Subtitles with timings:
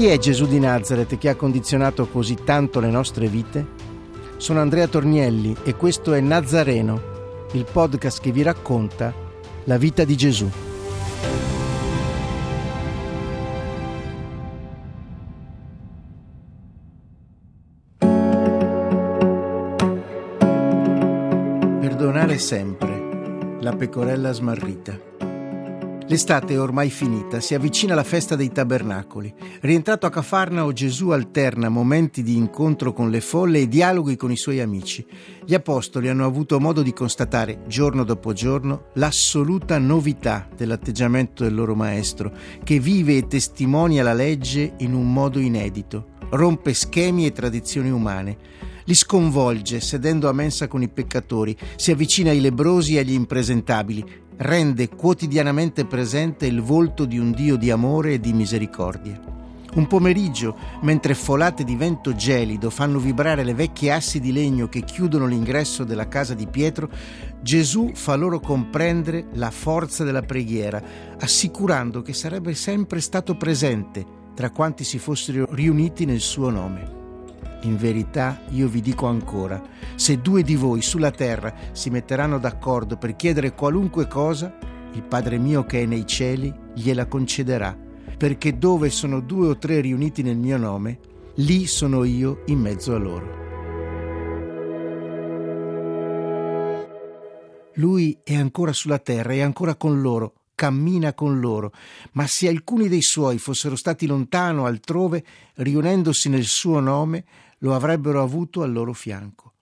[0.00, 3.66] Chi è Gesù di Nazareth che ha condizionato così tanto le nostre vite?
[4.38, 9.12] Sono Andrea Tornielli e questo è Nazareno, il podcast che vi racconta
[9.64, 10.48] la vita di Gesù.
[21.78, 25.09] Perdonare sempre la pecorella smarrita.
[26.10, 29.32] L'estate è ormai finita, si avvicina la festa dei tabernacoli.
[29.60, 34.36] Rientrato a Cafarnao, Gesù alterna momenti di incontro con le folle e dialoghi con i
[34.36, 35.06] suoi amici.
[35.44, 41.76] Gli apostoli hanno avuto modo di constatare, giorno dopo giorno, l'assoluta novità dell'atteggiamento del loro
[41.76, 42.32] maestro,
[42.64, 48.58] che vive e testimonia la legge in un modo inedito, rompe schemi e tradizioni umane
[48.84, 54.04] li sconvolge sedendo a mensa con i peccatori, si avvicina ai lebrosi e agli impresentabili,
[54.40, 59.20] rende quotidianamente presente il volto di un Dio di amore e di misericordia.
[59.72, 64.80] Un pomeriggio, mentre folate di vento gelido fanno vibrare le vecchie assi di legno che
[64.80, 66.88] chiudono l'ingresso della casa di Pietro,
[67.40, 70.82] Gesù fa loro comprendere la forza della preghiera,
[71.18, 74.04] assicurando che sarebbe sempre stato presente
[74.34, 76.99] tra quanti si fossero riuniti nel suo nome.
[77.62, 79.62] In verità io vi dico ancora,
[79.94, 84.56] se due di voi sulla terra si metteranno d'accordo per chiedere qualunque cosa,
[84.92, 87.76] il Padre mio che è nei cieli gliela concederà,
[88.16, 90.98] perché dove sono due o tre riuniti nel mio nome,
[91.36, 93.38] lì sono io in mezzo a loro.
[97.74, 101.72] Lui è ancora sulla terra, è ancora con loro, cammina con loro,
[102.12, 105.24] ma se alcuni dei suoi fossero stati lontano altrove,
[105.54, 107.24] riunendosi nel suo nome,
[107.60, 109.54] lo avrebbero avuto al loro fianco.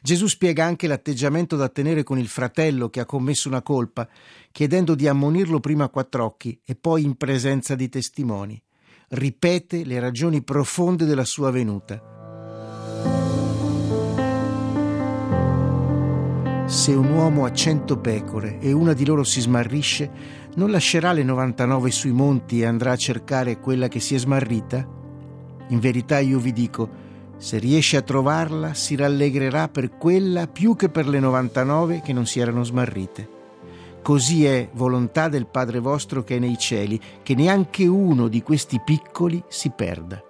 [0.00, 4.08] Gesù spiega anche l'atteggiamento da tenere con il fratello che ha commesso una colpa,
[4.52, 8.60] chiedendo di ammonirlo prima a quattro occhi e poi in presenza di testimoni.
[9.08, 12.16] Ripete le ragioni profonde della sua venuta.
[16.66, 20.10] Se un uomo ha cento pecore e una di loro si smarrisce,
[20.56, 24.86] non lascerà le 99 sui monti e andrà a cercare quella che si è smarrita?
[25.68, 27.07] In verità io vi dico,
[27.38, 32.26] se riesce a trovarla, si rallegrerà per quella più che per le 99 che non
[32.26, 33.36] si erano smarrite.
[34.02, 38.80] Così è volontà del Padre vostro che è nei cieli, che neanche uno di questi
[38.84, 40.22] piccoli si perda.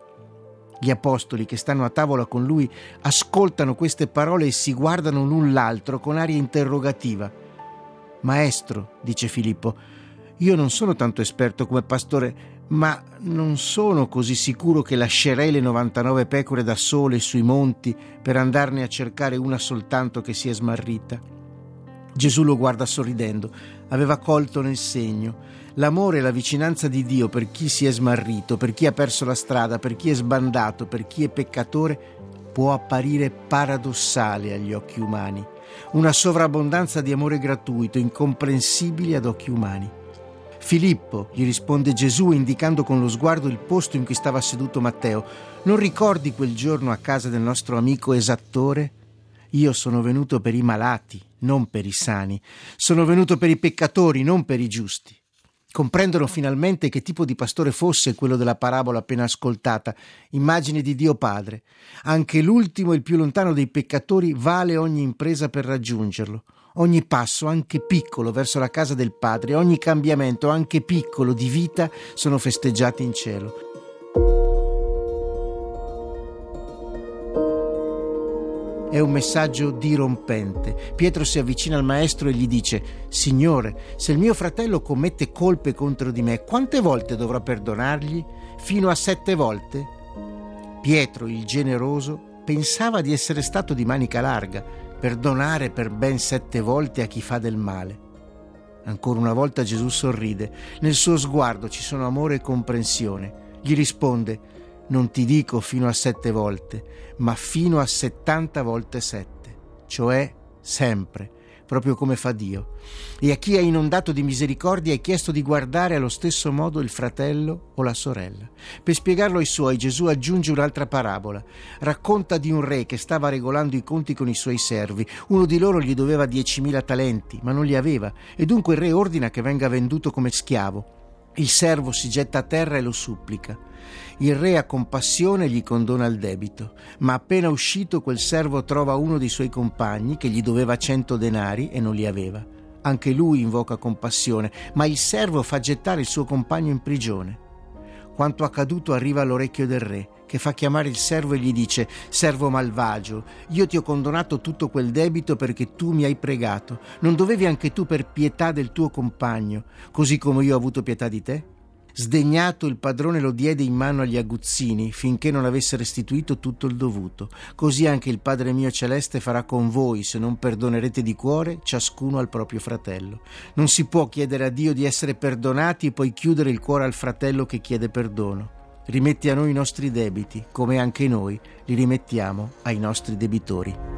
[0.81, 2.71] Gli apostoli che stanno a tavola con lui
[3.01, 7.31] ascoltano queste parole e si guardano l'un l'altro con aria interrogativa.
[8.21, 9.75] Maestro, dice Filippo,
[10.39, 15.61] io non sono tanto esperto come pastore, ma non sono così sicuro che lascerei le
[15.61, 20.53] 99 pecore da sole sui monti per andarne a cercare una soltanto che si è
[20.53, 21.21] smarrita.
[22.15, 23.51] Gesù lo guarda sorridendo,
[23.89, 25.47] aveva colto nel segno.
[25.75, 29.25] L'amore e la vicinanza di Dio per chi si è smarrito, per chi ha perso
[29.25, 31.99] la strada, per chi è sbandato, per chi è peccatore,
[32.53, 35.47] può apparire paradossale agli occhi umani,
[35.93, 39.89] una sovrabbondanza di amore gratuito, incomprensibile ad occhi umani.
[40.69, 45.25] Filippo, gli risponde Gesù indicando con lo sguardo il posto in cui stava seduto Matteo,
[45.63, 48.93] non ricordi quel giorno a casa del nostro amico esattore?
[49.53, 52.39] Io sono venuto per i malati, non per i sani.
[52.77, 55.17] Sono venuto per i peccatori, non per i giusti.
[55.73, 59.95] Comprendono finalmente che tipo di pastore fosse quello della parabola appena ascoltata,
[60.33, 61.63] immagine di Dio Padre.
[62.03, 66.45] Anche l'ultimo e il più lontano dei peccatori vale ogni impresa per raggiungerlo.
[66.81, 71.91] Ogni passo, anche piccolo, verso la casa del Padre, ogni cambiamento, anche piccolo, di vita,
[72.15, 73.53] sono festeggiati in cielo.
[78.93, 80.93] È un messaggio dirompente.
[80.95, 85.75] Pietro si avvicina al maestro e gli dice: Signore, se il mio fratello commette colpe
[85.75, 88.25] contro di me, quante volte dovrò perdonargli?
[88.59, 89.85] Fino a sette volte?
[90.81, 97.03] Pietro, il generoso, pensava di essere stato di manica larga perdonare per ben sette volte
[97.03, 98.07] a chi fa del male.
[98.85, 100.51] Ancora una volta Gesù sorride,
[100.81, 103.47] nel suo sguardo ci sono amore e comprensione.
[103.61, 104.41] Gli risponde,
[104.89, 109.57] non ti dico fino a sette volte, ma fino a settanta volte sette,
[109.87, 111.31] cioè sempre,
[111.69, 112.77] proprio come fa Dio.
[113.21, 116.89] E a chi è inondato di misericordia è chiesto di guardare allo stesso modo il
[116.89, 118.49] fratello o la sorella.
[118.83, 121.45] Per spiegarlo ai suoi, Gesù aggiunge un'altra parabola.
[121.81, 125.07] Racconta di un re che stava regolando i conti con i suoi servi.
[125.29, 128.93] Uno di loro gli doveva 10.000 talenti, ma non li aveva, e dunque il re
[128.93, 130.98] ordina che venga venduto come schiavo.
[131.35, 133.57] Il servo si getta a terra e lo supplica.
[134.19, 139.19] Il re a compassione gli condona il debito, ma appena uscito quel servo trova uno
[139.19, 142.45] dei suoi compagni che gli doveva cento denari e non li aveva.
[142.83, 147.47] Anche lui invoca compassione, ma il servo fa gettare il suo compagno in prigione.
[148.19, 152.51] Quanto accaduto arriva all'orecchio del re, che fa chiamare il servo e gli dice: Servo
[152.51, 156.81] malvagio, io ti ho condonato tutto quel debito perché tu mi hai pregato.
[157.03, 159.63] Non dovevi anche tu per pietà del tuo compagno,
[159.93, 161.45] così come io ho avuto pietà di te?
[162.01, 166.77] Sdegnato il padrone lo diede in mano agli aguzzini finché non avesse restituito tutto il
[166.77, 167.29] dovuto.
[167.57, 172.19] Così anche il Padre mio celeste farà con voi se non perdonerete di cuore ciascuno
[172.19, 173.23] al proprio fratello.
[173.55, 176.95] Non si può chiedere a Dio di essere perdonati e poi chiudere il cuore al
[176.95, 178.51] fratello che chiede perdono.
[178.87, 183.98] Rimetti a noi i nostri debiti, come anche noi li rimettiamo ai nostri debitori.